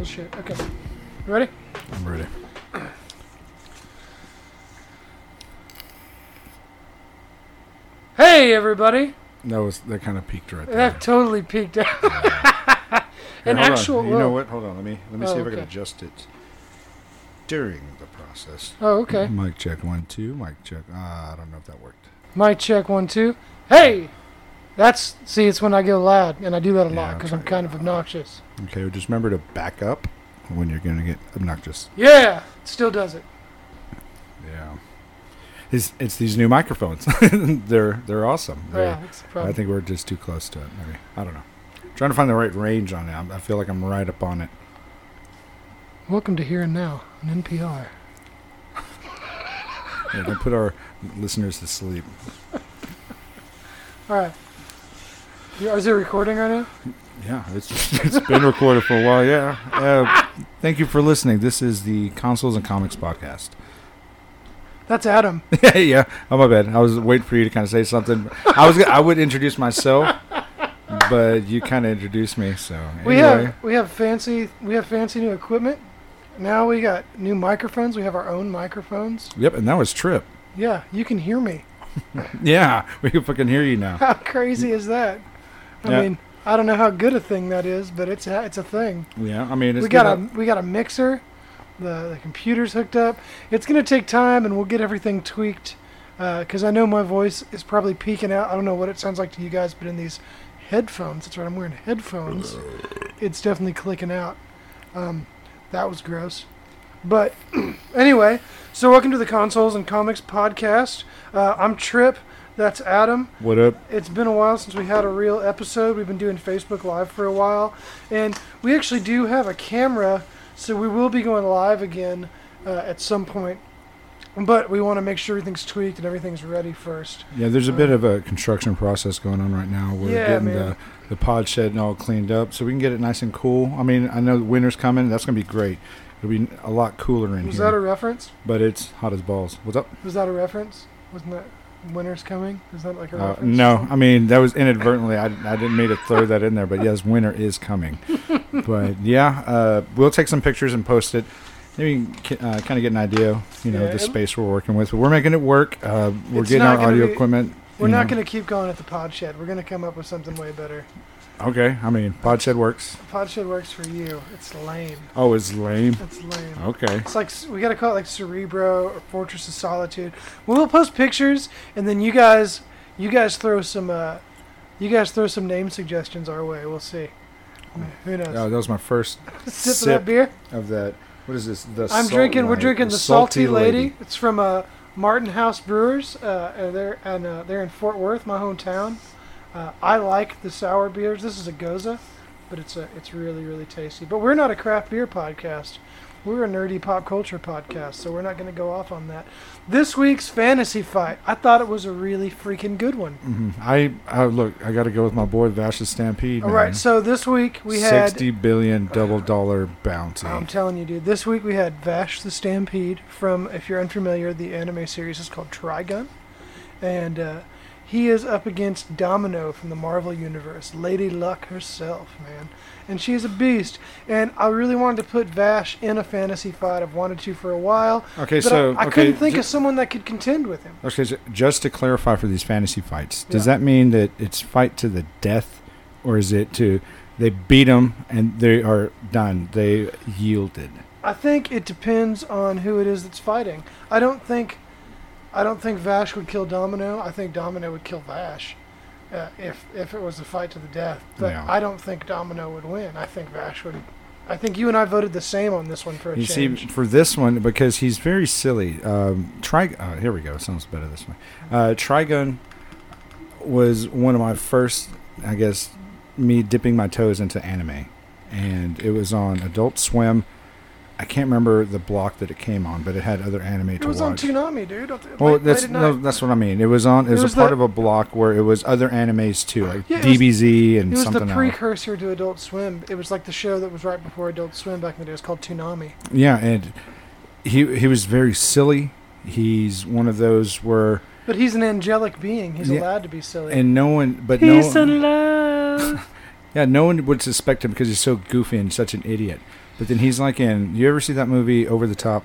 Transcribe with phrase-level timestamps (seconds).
[0.00, 0.34] Oh, bullshit.
[0.38, 0.56] Okay.
[1.26, 1.48] You ready?
[1.92, 2.24] I'm ready.
[8.16, 9.12] Hey, everybody.
[9.44, 10.76] That was that kind of peaked right there.
[10.76, 11.86] That totally peaked out.
[12.00, 13.72] Here, An hold on.
[13.72, 14.04] actual.
[14.06, 14.46] You know what?
[14.46, 14.76] Hold on.
[14.76, 16.26] Let me let me Oh, see if I can adjust it
[17.46, 18.72] during the process.
[18.80, 19.28] Oh, okay.
[19.28, 20.34] Mic check one two.
[20.34, 20.84] Mic check.
[20.94, 22.06] Ah, I don't know if that worked.
[22.34, 23.36] Mic check one, two.
[23.68, 24.08] Hey!
[24.76, 27.32] That's, see, it's when I go loud, and I do that a Yeah, lot because
[27.32, 28.40] I'm kind of obnoxious.
[28.64, 30.06] Okay, well, just remember to back up
[30.48, 31.88] when you're gonna get obnoxious.
[31.96, 32.42] Yeah!
[32.62, 33.22] It still does it.
[34.48, 34.76] Yeah.
[35.72, 37.06] It's, it's these new microphones.
[37.32, 38.64] they're they're awesome.
[38.72, 39.50] They're- Yeah, that's the problem.
[39.52, 40.66] I think we're just too close to it.
[40.86, 41.42] Maybe I don't know.
[41.94, 43.12] Trying to find the right range on it.
[43.12, 44.50] I'm- feel like I'm right up on it.
[46.08, 47.86] Welcome to Here and Now on NPR.
[50.12, 50.74] Yeah, don't put our
[51.16, 52.02] listeners to sleep.
[54.10, 54.32] All right.
[55.60, 56.66] Yeah, Is it recording right now?
[57.26, 57.70] Yeah, it's
[58.04, 59.24] it's been recorded for a while.
[59.24, 59.56] Yeah.
[59.72, 60.26] Uh,
[60.62, 61.40] thank you for listening.
[61.40, 63.50] This is the Consoles and Comics podcast.
[64.86, 65.42] That's Adam.
[65.62, 66.04] yeah, yeah.
[66.30, 66.68] Oh my bad.
[66.68, 68.30] I was waiting for you to kind of say something.
[68.46, 70.16] I was gonna- I would introduce myself,
[71.10, 72.54] but you kind of introduced me.
[72.56, 75.78] So We have we have fancy we have fancy new equipment.
[76.38, 77.96] Now we got new microphones.
[77.96, 79.28] We have our own microphones.
[79.36, 79.52] yep.
[79.54, 80.24] And that was Trip.
[80.56, 81.64] Yeah, you can hear me.
[82.42, 83.96] Yeah, we can fucking hear you now.
[83.98, 85.20] How crazy is that?
[85.84, 86.00] I Yeah.
[86.02, 88.62] mean, I don't know how good a thing that is, but it's a, it's a
[88.62, 89.06] thing.
[89.16, 91.20] Yeah, I mean, it's we got a we got a mixer.
[91.78, 93.18] The the computer's hooked up.
[93.50, 95.76] It's gonna take time, and we'll get everything tweaked.
[96.18, 98.50] Because I know my voice is probably peaking out.
[98.50, 100.20] I don't know what it sounds like to you guys, but in these
[100.68, 101.46] headphones, that's right.
[101.46, 102.56] I'm wearing headphones.
[103.22, 104.36] It's definitely clicking out.
[104.94, 105.26] Um,
[105.72, 106.44] that was gross.
[107.02, 107.32] But
[107.94, 108.40] anyway,
[108.74, 111.04] so welcome to the Consoles and Comics podcast.
[111.32, 112.18] Uh, I'm Trip.
[112.56, 113.28] That's Adam.
[113.38, 113.76] What up?
[113.90, 115.96] It's been a while since we had a real episode.
[115.96, 117.74] We've been doing Facebook Live for a while,
[118.10, 120.24] and we actually do have a camera,
[120.56, 122.28] so we will be going live again
[122.66, 123.60] uh, at some point.
[124.36, 127.24] But we want to make sure everything's tweaked and everything's ready first.
[127.36, 129.94] Yeah, there's a bit of a construction process going on right now.
[129.94, 130.54] We're Yeah, getting man.
[130.54, 130.76] the
[131.08, 133.74] the pod shed and all cleaned up so we can get it nice and cool.
[133.76, 135.08] I mean, I know winter's coming.
[135.08, 135.78] That's gonna be great.
[136.22, 137.64] It'll be a lot cooler in Was here.
[137.64, 138.30] that a reference?
[138.46, 139.56] but it's hot as balls.
[139.64, 139.88] What's up?
[140.04, 140.86] Was that a reference?
[141.12, 141.44] Wasn't that
[141.92, 142.60] winter's coming?
[142.74, 143.56] Is that like a Uh, reference?
[143.56, 145.16] no, I mean that was inadvertently.
[145.16, 147.98] I, I didn't mean to throw that in there, but yes, winter is coming.
[148.66, 151.24] but yeah, uh, we'll take some pictures and post it.
[151.78, 152.06] Maybe
[152.40, 154.90] uh, kind of get an idea, you know, Yeah, the space we're working with.
[154.90, 155.78] But we're making it work.
[155.82, 157.54] Uh, we're getting our audio be- equipment.
[157.78, 159.38] We're not going to keep going at the pod shed.
[159.38, 160.84] We're going to come up with something way better.
[161.42, 162.96] Okay, I mean, pod shed works.
[163.10, 164.20] Pod shed works for you.
[164.34, 164.98] It's lame.
[165.16, 165.96] Oh, it's lame.
[166.02, 166.54] It's lame.
[166.64, 166.96] Okay.
[166.96, 170.12] It's like we gotta call it like Cerebro or Fortress of Solitude.
[170.46, 172.60] We'll post pictures, and then you guys,
[172.98, 174.18] you guys throw some, uh,
[174.78, 176.66] you guys throw some name suggestions our way.
[176.66, 177.08] We'll see.
[178.04, 178.28] Who knows?
[178.36, 179.82] Oh, that was my first Sip, sip.
[179.82, 180.30] of that beer.
[180.52, 180.94] of that.
[181.26, 181.64] What is this?
[181.64, 182.48] The I'm drinking.
[182.48, 183.94] We're drinking the Salty Lady.
[184.00, 184.64] It's from uh,
[184.96, 186.16] Martin House Brewers.
[186.16, 188.96] Uh, and they're and uh, they're in Fort Worth, my hometown.
[189.54, 191.22] Uh, I like the sour beers.
[191.22, 191.98] This is a Gose,
[192.48, 194.04] but it's a it's really really tasty.
[194.04, 195.78] But we're not a craft beer podcast.
[196.22, 199.24] We're a nerdy pop culture podcast, so we're not going to go off on that.
[199.66, 203.14] This week's fantasy fight, I thought it was a really freaking good one.
[203.14, 204.62] hmm I, I look.
[204.62, 206.42] I got to go with my boy Vash's Stampede.
[206.42, 206.56] All man.
[206.56, 208.10] right, so this week we had.
[208.10, 210.26] sixty billion double dollar bounty.
[210.26, 211.06] I'm telling you, dude.
[211.06, 215.30] This week we had Vash the Stampede from, if you're unfamiliar, the anime series is
[215.30, 216.06] called Trigun,
[216.82, 217.40] and uh,
[217.90, 222.48] he is up against Domino from the Marvel Universe, Lady Luck herself, man,
[222.88, 223.80] and she's a beast.
[224.06, 226.82] And I really wanted to put Vash in a fantasy fight.
[226.84, 229.40] I've wanted to for a while, okay, but so I, I okay, couldn't think ju-
[229.40, 230.76] of someone that could contend with him.
[230.84, 233.54] Okay, so just to clarify for these fantasy fights, does Yeah.
[233.54, 235.60] that mean that it's fight to the death,
[236.04, 236.80] or is it to
[237.18, 239.48] they beat them and they are done?
[239.52, 240.70] They yielded.
[241.02, 243.64] I think it depends on who it is that's fighting.
[243.90, 244.58] I don't think,
[245.32, 246.98] I don't think Vash would kill Domino.
[247.00, 248.56] I think Domino would kill Vash,
[249.12, 251.02] uh, if if it was a fight to the death.
[251.18, 251.44] But Yeah.
[251.48, 252.96] I don't think Domino would win.
[252.96, 253.76] I think Vash would.
[254.28, 256.54] I think you and I voted the same on this one for a You see,
[256.54, 258.82] for this one because he's very silly.
[258.84, 259.74] Um, Tri.
[259.78, 260.36] Uh, here we go.
[260.36, 261.14] Sounds better this way.
[261.50, 262.38] Uh, Trigun
[263.40, 264.90] was one of my first,
[265.24, 265.70] I guess,
[266.16, 267.86] me dipping my toes into anime,
[268.30, 270.24] and it was on Adult Swim.
[271.00, 273.80] I can't remember the block that it came on, but it had other anime it
[273.80, 274.22] to was on watch.
[274.22, 274.90] Toonami, dude.
[274.90, 276.60] Late- Well, late that's at no, that's what I mean.
[276.60, 277.06] It was on.
[277.06, 279.64] It was, was a part the- of a block where it was other animes too,
[279.66, 281.36] like Yeah, it was- DBZ and It was something the else.
[281.38, 282.84] precursor to Adult Swim.
[282.90, 285.12] It was like the show that was right before Adult Swim back in the day.
[285.12, 285.92] It was called Toonami.
[286.12, 286.70] Yeah, and
[287.44, 288.90] he he was very silly.
[289.24, 292.56] He's one of those where But he's an angelic being.
[292.56, 292.80] He's Yeah.
[292.80, 293.54] allowed to be silly.
[293.54, 296.06] and no one, but he's no, in love.
[296.54, 299.40] Yeah, no one would suspect him because he's so goofy and such an idiot.
[299.80, 300.76] But then he's like in.
[300.76, 302.22] You ever see that movie Over the Top?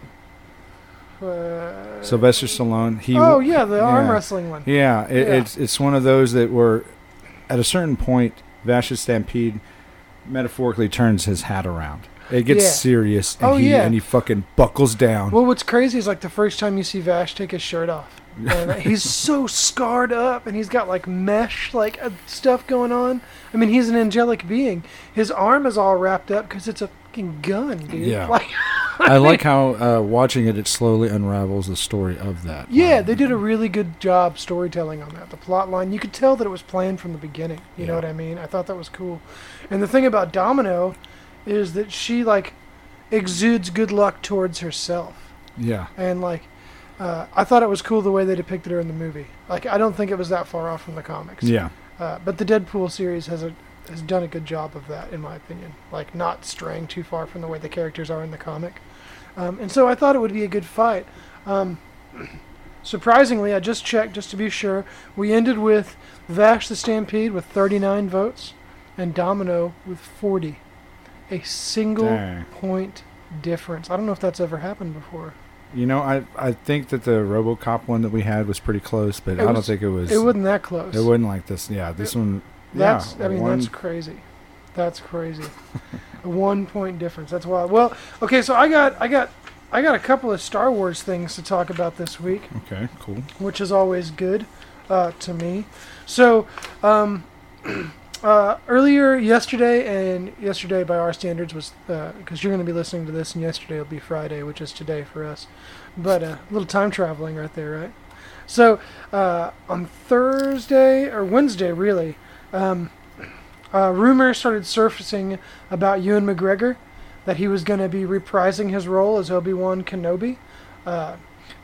[1.21, 2.99] Uh, Sylvester Stallone.
[2.99, 3.17] He.
[3.17, 4.63] oh yeah, the arm wrestling one.
[4.65, 5.33] Yeah, it, Yeah.
[5.35, 6.83] it's it's one of those that were,
[7.49, 8.33] at a certain point,
[8.65, 9.59] Vash's Stampede,
[10.27, 12.03] metaphorically turns his hat around.
[12.29, 12.69] It gets Yeah.
[12.71, 13.83] serious, and Oh, he yeah.
[13.83, 15.31] and he fucking buckles down.
[15.31, 18.19] Well, what's crazy is like the first time you see Vash take his shirt off,
[18.45, 23.21] and he's so scarred up, and he's got like mesh like uh, stuff going on.
[23.53, 24.83] I mean, he's an angelic being.
[25.13, 28.07] His arm is all wrapped up because it's a fucking gun, dude.
[28.07, 28.27] Yeah.
[28.97, 32.71] Like, I like how uh, watching it, it slowly unravels the story of that.
[32.71, 35.31] yeah, Um, they did a really good job storytelling on that.
[35.31, 37.59] The plot line, you could tell that it was planned from the beginning.
[37.77, 38.38] You know what I mean?
[38.38, 39.21] I thought that was cool.
[39.69, 40.95] And the thing about Domino
[41.45, 42.53] is that she like
[43.12, 45.33] exudes good luck towards herself.
[45.57, 46.44] Yeah, and like
[46.97, 49.27] uh, I thought it was cool the way they depicted her in the movie.
[49.50, 51.44] Like I don't think it was that far off from the comics.
[51.44, 51.69] yeah.
[52.00, 53.53] Uh, but the Deadpool series has a
[53.89, 55.73] has done a good job of that, in my opinion.
[55.91, 58.81] Like not straying too far from the way the characters are in the comic.
[59.37, 61.05] Um, and so I thought it would be a good fight.
[61.45, 61.79] Um,
[62.83, 64.85] surprisingly, I just checked just to be sure.
[65.15, 65.97] We ended with
[66.27, 68.53] Vash the Stampede with 39 votes,
[68.97, 70.57] and Domino with 40.
[71.31, 72.45] A single Dang.
[72.45, 73.03] point
[73.41, 73.89] difference.
[73.89, 75.33] I don't know if that's ever happened before.
[75.73, 79.19] You know, I I think that the RoboCop one that we had was pretty close,
[79.19, 80.11] but It I don't think it was.
[80.11, 80.95] It wasn't that close.
[80.95, 81.69] It wasn't like this.
[81.69, 82.43] Yeah, this one.
[82.80, 83.16] That's.
[83.18, 84.18] yeah, I mean, one- that's crazy.
[84.74, 85.44] That's crazy.
[86.24, 87.31] one point difference.
[87.31, 87.72] That's wild.
[87.72, 88.42] Well, okay.
[88.42, 89.30] So I got, I got,
[89.72, 93.24] I got a couple of Star Wars things to talk about this week, Okay, cool.
[93.39, 94.45] which is always good
[94.89, 95.66] uh, to me.
[96.06, 96.48] So,
[96.83, 97.24] um,
[98.24, 103.06] uh, earlier yesterday, and yesterday by our standards was because you're going to be listening
[103.06, 105.48] to this, and yesterday will be Friday, which is today for us.
[105.98, 107.94] But uh, a little time traveling right there, right?
[108.48, 108.80] So
[109.12, 112.18] uh, on Thursday or Wednesday, really,
[112.55, 112.89] um,
[113.73, 115.37] uh, rumors started surfacing
[115.69, 116.77] about Ewan McGregor
[117.25, 120.37] that he was going to be reprising his role as Obi Wan Kenobi.
[120.85, 121.17] Uh,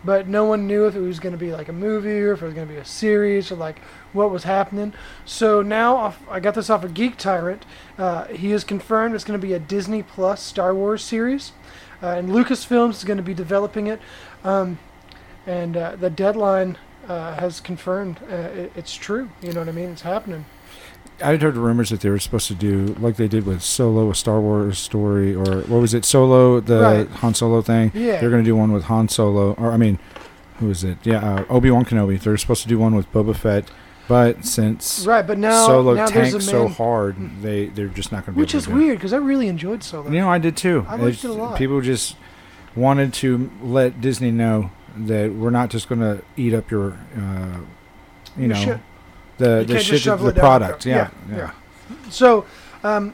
[0.03, 2.41] but no one knew if it was going to be like a movie or if
[2.41, 3.79] it was going to be a series or like
[4.13, 4.93] what was happening.
[5.25, 7.65] So now off, I got this off of Geek Tyrant.
[7.97, 11.51] Uh, he has confirmed it's going to be a Disney Plus Star Wars series,
[12.01, 14.01] uh, and Lucasfilms is going to be developing it.
[14.43, 14.79] Um,
[15.45, 16.77] and uh, the deadline
[17.07, 19.29] uh, has confirmed it, it's true.
[19.41, 19.89] You know what I mean?
[19.89, 20.45] It's happening.
[21.23, 24.15] I'd heard rumors that they were supposed to do like they did with Solo, a
[24.15, 27.07] Star Wars story, or what was it, Solo, the Right.
[27.09, 27.91] Han Solo thing.
[27.93, 28.19] Yeah.
[28.19, 29.99] They're going to do one with Han Solo, or I mean,
[30.59, 30.97] who is it?
[31.03, 32.19] Yeah, uh, Obi Wan Kenobi.
[32.21, 33.69] They're supposed to do one with Boba Fett,
[34.07, 38.33] but since Right, but now Solo now tanked so hard, they they're just not going
[38.33, 38.41] to be.
[38.41, 38.79] which is to do it.
[38.79, 40.09] weird because I really enjoyed Solo.
[40.09, 40.85] You know, I did too.
[40.87, 41.57] I liked it a lot.
[41.57, 42.15] People just
[42.75, 47.57] wanted to let Disney know that we're not just going to eat up your, uh,
[48.37, 48.79] you Your know, shit.
[49.41, 50.85] The the shit, the product.
[50.85, 51.09] Yeah.
[51.29, 51.51] Yeah, yeah.
[52.09, 52.45] So,
[52.83, 53.13] um,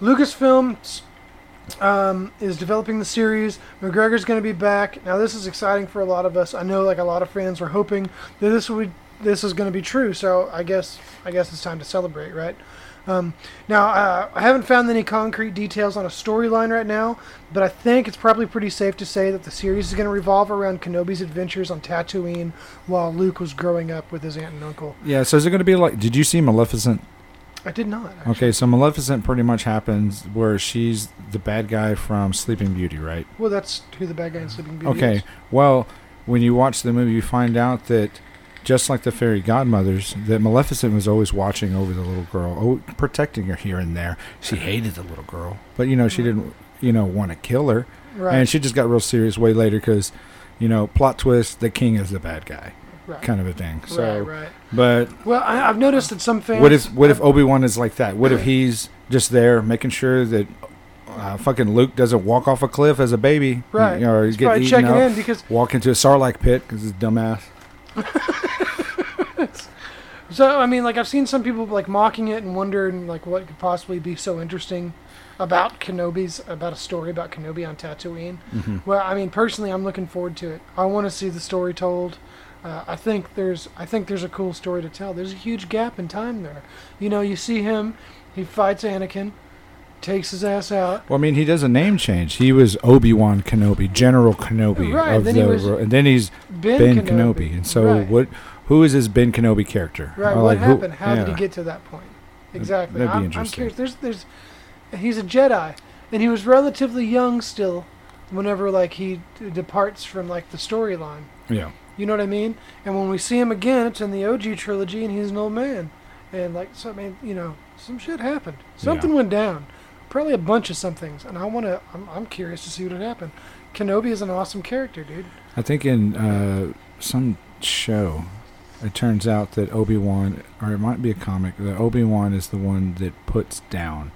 [0.00, 0.76] Lucasfilm
[1.80, 3.58] um, is developing the series.
[3.82, 5.04] McGregor's going to be back.
[5.04, 6.54] Now, this is exciting for a lot of us.
[6.54, 8.08] I know, like a lot of fans were hoping
[8.40, 10.14] that this would this is going to be true.
[10.14, 12.56] So, I guess I guess it's time to celebrate, right?
[13.08, 13.32] Um,
[13.68, 17.18] now, uh, I haven't found any concrete details on a storyline right now,
[17.52, 20.10] but I think it's probably pretty safe to say that the series is going to
[20.10, 22.52] revolve around Kenobi's adventures on Tatooine
[22.86, 24.94] while Luke was growing up with his aunt and uncle.
[25.04, 25.22] Yeah.
[25.22, 25.98] So is it going to be like?
[25.98, 27.00] Did you see Maleficent?
[27.64, 28.12] I did not.
[28.18, 28.30] Actually.
[28.32, 33.26] Okay, so Maleficent pretty much happens where she's the bad guy from Sleeping Beauty, right?
[33.38, 35.16] Well, that's who the bad guy in Sleeping Beauty Okay.
[35.16, 35.22] is.
[35.50, 35.86] Well,
[36.24, 38.20] when you watch the movie, you find out that
[38.68, 42.92] just like the fairy godmothers, that Maleficent was always watching over the little girl, oh,
[42.98, 44.18] protecting her here and there.
[44.42, 47.70] She hated the little girl, but you know she didn't, you know, want to kill
[47.70, 48.34] her, Right.
[48.34, 50.12] and she just got real serious way later because,
[50.58, 52.74] you know, plot twist: the king is the bad guy,
[53.06, 53.22] right.
[53.22, 53.80] kind of a thing.
[53.86, 54.48] So, right, right.
[54.70, 56.60] but Well, I, I've noticed that some fans.
[56.60, 58.16] what if what if Obi Wan is like that?
[58.18, 60.46] What if he's just there making sure that
[61.08, 64.02] uh, fucking Luke doesn't walk off a cliff as a baby, Right.
[64.02, 66.82] Or He's get probably eaten checking up, in because walk into a Sarlacc pit because
[66.82, 67.40] he's dumbass.
[70.30, 73.46] so I mean, like I've seen some people like mocking it and wondering like what
[73.46, 74.92] could possibly be so interesting
[75.38, 78.38] about Kenobi's about a story about Kenobi on Tatooine.
[78.52, 78.84] Mhm.
[78.86, 80.60] Well, I mean, personally, I'm looking forward to it.
[80.76, 82.18] I want to see the story told.
[82.64, 85.14] Uh, I think there's I think there's a cool story to tell.
[85.14, 86.62] There's a huge gap in time there.
[86.98, 87.96] You know, you see him,
[88.34, 89.30] he fights Anakin,
[90.02, 91.08] takes his ass out.
[91.08, 92.34] Well, I mean, he does a name change.
[92.34, 96.06] He was Obi Wan Kenobi, General Kenobi Right, of then the, he was and then
[96.06, 97.08] he's Ben, Ben Kenobi.
[97.50, 97.52] Kenobi.
[97.54, 98.08] And so, Right.
[98.08, 98.28] what?
[98.66, 100.12] Who is this Ben Kenobi character?
[100.16, 100.32] Right.
[100.32, 100.94] Or, what like, who- happened?
[100.94, 101.36] How did he yeah.
[101.38, 102.04] get to that point?
[102.54, 102.98] Exactly.
[102.98, 103.76] that'd be I'm, I'm curious.
[103.76, 104.24] There's, there's,
[104.96, 105.76] he's a Jedi,
[106.12, 107.84] and he was relatively young still,
[108.30, 111.24] whenever like he d- departs from like the storyline.
[111.48, 111.70] Yeah.
[111.96, 112.56] You know what I mean?
[112.84, 115.52] And when we see him again, it's in the OG trilogy, and he's an old
[115.52, 115.90] man.
[116.32, 118.58] and like so I mean you know some shit happened.
[118.76, 119.66] Something went down.
[120.08, 121.80] Probably a bunch of somethings, and I want to.
[121.92, 123.32] I'm, I'm curious to see what had happened.
[123.74, 125.26] Kenobi is an awesome character, dude.
[125.56, 128.24] I think in uh, some show,
[128.82, 132.32] it turns out that Obi Wan, or it might be a comic, that Obi Wan
[132.32, 134.12] is the one that puts down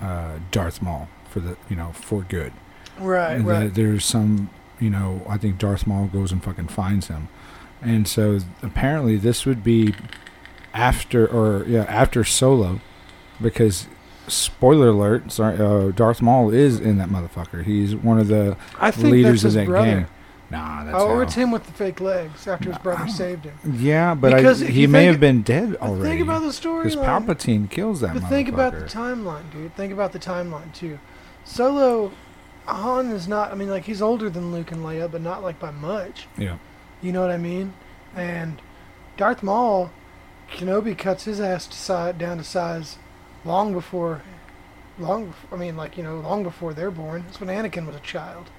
[0.00, 2.52] uh, Darth Maul for the you know for good.
[2.98, 3.74] Right, and right.
[3.74, 7.28] there's some you know I think Darth Maul goes and fucking finds him,
[7.82, 9.94] and so apparently this would be
[10.72, 12.80] after or yeah after Solo,
[13.40, 13.88] because
[14.28, 17.64] spoiler alert, sorry, uh, Darth Maul is in that motherfucker.
[17.64, 19.86] He's one of the I think leaders of that brother.
[19.86, 20.06] gang.
[20.50, 23.44] Nah, that's Oh, or how- it's him with the fake legs after his brother saved
[23.46, 23.54] him.
[23.78, 26.02] Yeah, but I, he may have been dead already.
[26.10, 26.84] think about the story.
[26.84, 29.74] Because Palpatine kills that But think about the timeline, dude.
[29.74, 30.98] Think about the timeline too.
[31.44, 32.12] Solo,
[32.66, 33.52] Han is not.
[33.52, 36.26] I mean, like he's older than Luke and Leia, but not like by much.
[36.38, 36.56] Yeah.
[37.02, 37.74] You know what I mean?
[38.16, 38.60] And
[39.16, 39.90] Darth Maul,
[40.52, 42.98] Kenobi cuts his ass to size, down to size
[43.44, 44.22] long before,
[44.98, 45.34] long.
[45.52, 47.24] I mean, like you know, long before they're born.
[47.26, 48.50] That's when Anakin was a child.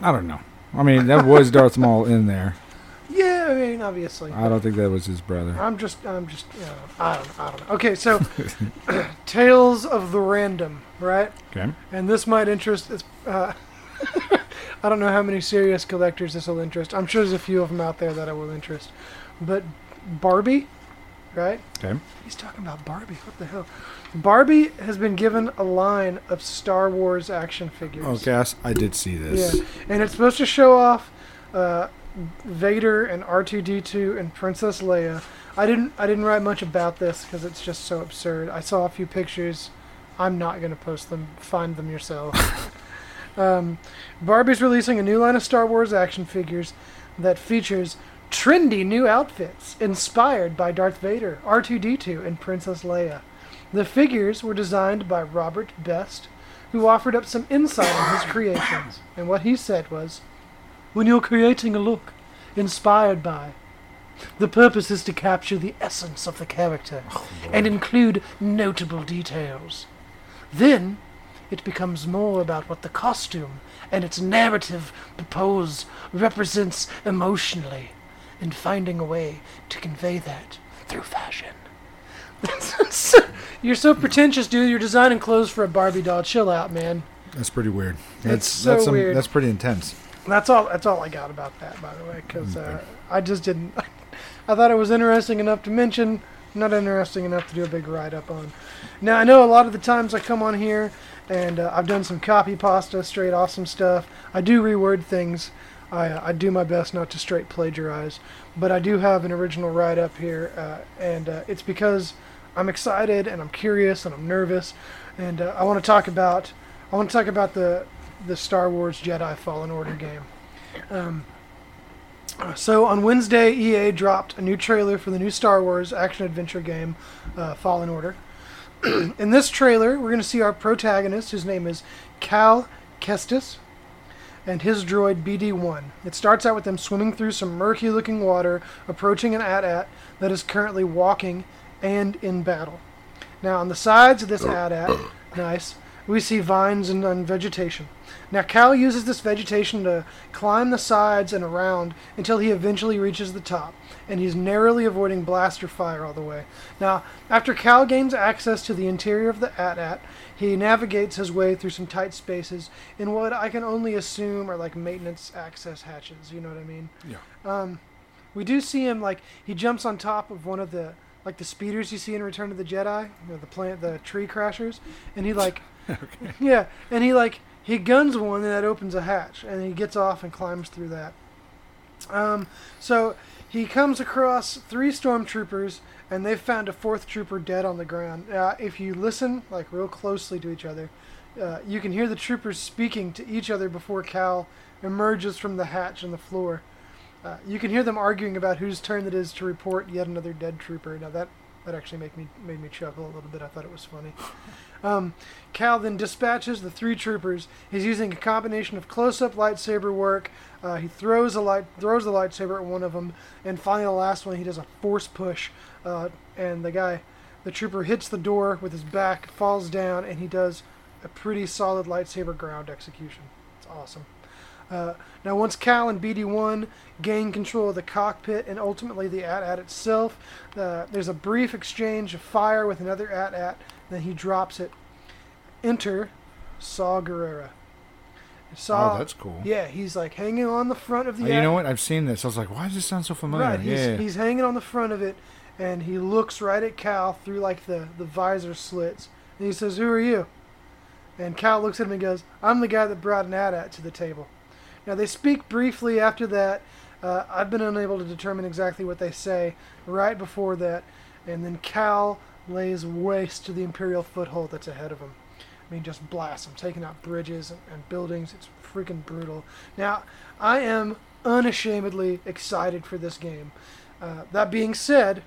[0.00, 0.40] I don't know.
[0.74, 2.54] I mean, that was Darth Maul in there.
[3.10, 4.32] Yeah, I mean, obviously.
[4.32, 5.56] I don't think that was his brother.
[5.58, 7.74] I'm just, I'm just, you know, I don't, I don't know.
[7.76, 8.20] Okay, so
[9.26, 11.32] Tales of the Random, right?
[11.50, 11.72] Okay.
[11.90, 13.02] And this might interest.
[13.26, 13.54] Uh,
[14.82, 16.92] I don't know how many serious collectors this will interest.
[16.92, 18.90] I'm sure there's a few of them out there that it will interest.
[19.40, 19.64] But
[20.20, 20.66] Barbie,
[21.34, 21.60] right?
[21.78, 21.98] Okay.
[22.24, 23.14] He's talking about Barbie.
[23.14, 23.66] What the hell?
[24.14, 28.04] Barbie has been given a line of Star Wars action figures.
[28.26, 29.54] Okay, I did see this.
[29.54, 31.10] Yeah, and it's supposed to show off
[31.52, 31.88] uh,
[32.44, 35.22] Vader and R2D2 and Princess Leia.
[35.56, 38.48] I didn't I didn't write much about this because it's just so absurd.
[38.48, 39.70] I saw a few pictures.
[40.18, 41.28] I'm not gonna post them.
[41.36, 42.34] Find them yourself.
[43.36, 43.78] um,
[44.22, 46.72] Barbie's releasing a new line of Star Wars action figures
[47.18, 47.96] that features
[48.30, 53.22] trendy new outfits inspired by Darth Vader, R2D2, and Princess Leia.
[53.72, 56.28] The figures were designed by Robert Best,
[56.72, 59.00] who offered up some insight on his creations.
[59.16, 60.20] And what he said was,
[60.92, 62.12] When you're creating a look
[62.56, 63.52] inspired by,
[64.38, 69.86] the purpose is to capture the essence of the character oh, and include notable details.
[70.52, 70.98] Then
[71.50, 73.60] it becomes more about what the costume
[73.92, 77.90] and its narrative purpose represents emotionally
[78.40, 81.54] and finding a way to convey that through fashion.
[83.62, 84.70] You're so pretentious, dude.
[84.70, 86.22] You're designing clothes for a Barbie doll.
[86.22, 87.02] Chill out, man.
[87.32, 87.96] That's pretty weird.
[88.18, 89.16] It's That's so that's some, weird.
[89.16, 89.94] That's pretty intense.
[90.26, 90.66] That's all.
[90.66, 93.74] That's all I got about that, by the way, because uh, I just didn't.
[94.48, 96.22] I thought it was interesting enough to mention,
[96.54, 98.52] not interesting enough to do a big write up on.
[99.00, 100.90] Now I know a lot of the times I come on here
[101.28, 104.08] and uh, I've done some copy pasta, straight awesome stuff.
[104.32, 105.50] I do reword things.
[105.90, 108.20] I, I do my best not to straight plagiarize,
[108.56, 112.14] but I do have an original write up here, uh, and uh, it's because
[112.56, 114.74] I'm excited and I'm curious and I'm nervous,
[115.16, 116.52] and uh, I want to talk about
[116.90, 117.86] I want to talk about the
[118.26, 120.22] the Star Wars Jedi Fallen Order game.
[120.90, 121.24] Um,
[122.54, 126.60] so on Wednesday, EA dropped a new trailer for the new Star Wars action adventure
[126.60, 126.96] game,
[127.36, 128.16] uh, Fallen Order.
[129.18, 131.82] In this trailer, we're going to see our protagonist, whose name is
[132.20, 132.68] Cal
[133.00, 133.56] Kestis,
[134.48, 135.84] and his droid BD-1.
[136.04, 139.88] It starts out with them swimming through some murky-looking water, approaching an AT-AT
[140.20, 141.44] that is currently walking
[141.82, 142.80] and in battle.
[143.42, 144.50] Now, on the sides of this oh.
[144.50, 144.90] AT-AT,
[145.36, 145.74] nice,
[146.06, 147.88] we see vines and, and vegetation.
[148.32, 153.34] Now, Cal uses this vegetation to climb the sides and around until he eventually reaches
[153.34, 153.74] the top,
[154.08, 156.44] and he's narrowly avoiding blaster fire all the way.
[156.80, 160.00] Now, after Cal gains access to the interior of the AT-AT,
[160.38, 164.56] he navigates his way through some tight spaces in what I can only assume are
[164.56, 166.32] like maintenance access hatches.
[166.32, 166.88] You know what I mean?
[167.08, 167.16] Yeah.
[167.44, 167.80] Um,
[168.34, 171.44] we do see him like he jumps on top of one of the like the
[171.44, 174.78] speeders you see in Return of the Jedi, you know, the plant, the tree crashers,
[175.16, 175.60] and he like,
[176.40, 179.96] yeah, and he like he guns one and that opens a hatch, and he gets
[179.96, 181.12] off and climbs through that.
[182.10, 182.46] Um,
[182.78, 183.16] so
[183.48, 188.30] he comes across three stormtroopers, and they've found a fourth trooper dead on the ground.
[188.30, 190.90] Uh, if you listen like real closely to each other,
[191.40, 194.48] uh, you can hear the troopers speaking to each other before Cal
[194.82, 196.62] emerges from the hatch in the floor.
[197.24, 200.32] Uh, you can hear them arguing about whose turn it is to report yet another
[200.32, 200.98] dead trooper.
[200.98, 201.28] Now that
[201.68, 203.42] that actually made me made me chuckle a little bit.
[203.42, 204.14] I thought it was funny.
[204.82, 205.12] Um,
[205.52, 207.46] Cal then dispatches the three troopers.
[207.70, 210.30] He's using a combination of close-up lightsaber work.
[210.62, 213.12] Uh, he throws a light throws the lightsaber at one of them,
[213.44, 215.50] and finally the last one he does a force push,
[215.84, 216.08] uh,
[216.38, 217.02] and the guy,
[217.44, 220.62] the trooper hits the door with his back, falls down, and he does
[221.04, 223.24] a pretty solid lightsaber ground execution.
[223.58, 224.06] It's awesome.
[224.70, 224.94] Uh,
[225.24, 226.66] now, once Cal and BD1
[227.00, 230.18] gain control of the cockpit and ultimately the AT-AT itself,
[230.56, 233.58] uh, there's a brief exchange of fire with another AT-AT,
[233.90, 234.70] then he drops it.
[235.64, 236.10] Enter
[236.58, 237.50] Saw Gerrera.
[238.54, 239.42] Saw, oh, that's cool.
[239.44, 241.24] yeah, he's like hanging on the front of the.
[241.24, 241.66] Oh, you know what?
[241.66, 242.24] I've seen this.
[242.24, 243.46] I was like, why does this sound so familiar?
[243.46, 243.96] Right, he's, yeah.
[243.98, 245.16] he's hanging on the front of it,
[245.58, 249.76] and he looks right at Cal through like the, the visor slits, and he says,
[249.76, 250.26] "Who are you?"
[251.18, 253.82] And Cal looks at him and goes, "I'm the guy that brought an AT-AT to
[253.82, 254.28] the table."
[254.88, 256.62] Now they speak briefly after that.
[257.02, 259.54] Uh, I've been unable to determine exactly what they say
[259.86, 260.82] right before that,
[261.26, 262.18] and then Cal
[262.48, 265.12] lays waste to the Imperial foothold that's ahead of him.
[265.38, 268.32] I mean, just blasts them, taking out bridges and, and buildings.
[268.32, 269.44] It's freaking brutal.
[269.76, 270.04] Now,
[270.40, 273.52] I am unashamedly excited for this game.
[274.00, 275.22] Uh, that being said,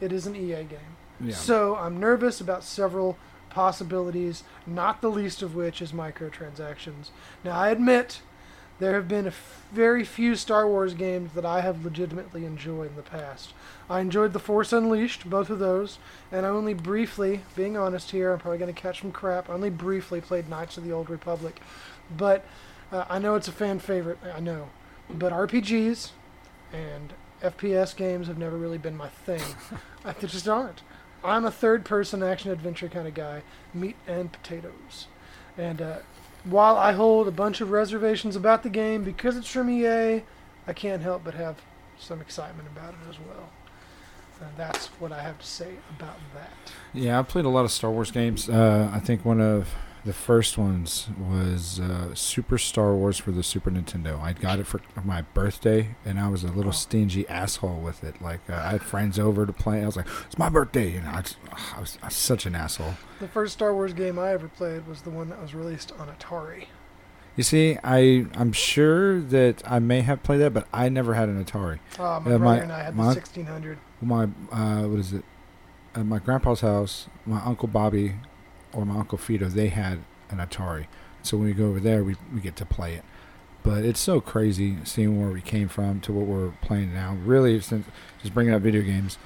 [0.00, 0.96] it is an EA game.
[1.20, 1.32] yeah.
[1.32, 3.16] So I'm nervous about several
[3.50, 7.10] possibilities, not the least of which is microtransactions.
[7.44, 8.20] Now, I admit
[8.78, 12.90] there have been a f- very few Star Wars games that I have legitimately enjoyed
[12.90, 13.52] in the past.
[13.88, 15.98] I enjoyed The Force Unleashed, both of those,
[16.30, 19.54] and I only briefly, being honest here, I'm probably going to catch some crap, I
[19.54, 21.60] only briefly played Knights of the Old Republic.
[22.16, 22.44] But
[22.92, 24.68] uh, I know it's a fan favorite, I know.
[25.08, 26.10] But RPGs
[26.72, 29.42] and FPS games have never really been my thing.
[30.04, 30.82] I, they just aren't.
[31.24, 33.42] I'm a third person action adventure kind of guy,
[33.74, 35.06] meat and potatoes.
[35.58, 35.98] And uh,
[36.48, 40.22] while I hold a bunch of reservations about the game because it's from EA,
[40.66, 41.56] I can't help but have
[41.98, 43.50] some excitement about it as well.
[44.40, 46.50] And that's what I have to say about that.
[46.92, 48.48] Yeah, I played a lot of Star Wars games.
[48.48, 49.74] Uh, I think one of
[50.06, 54.18] the first ones was uh, Super Star Wars for the Super Nintendo.
[54.20, 56.72] I got it for my birthday, and I was a little Oh.
[56.72, 58.22] stingy asshole with it.
[58.22, 59.82] Like uh, I had friends over to play.
[59.82, 61.36] I was like, "It's my birthday," and I, just,
[61.76, 62.94] I, was, I was such an asshole.
[63.20, 66.08] The first Star Wars game I ever played was the one that was released on
[66.08, 66.66] Atari.
[67.34, 71.28] You see, I I'm sure that I may have played that, but I never had
[71.28, 71.80] an Atari.
[71.98, 73.78] Uh, my Yeah, brother my- and I had my- the 1600.
[74.00, 75.24] My uh, what is it?
[75.94, 78.14] At my grandpa's house, my uncle Bobby
[78.76, 80.86] or my uncle Fido, they had an Atari.
[81.22, 83.04] So when we go over there, we we get to play it.
[83.62, 87.16] But it's so crazy seeing where we came from to what we're playing now.
[87.24, 87.86] Really, since
[88.22, 89.18] just bringing up video games,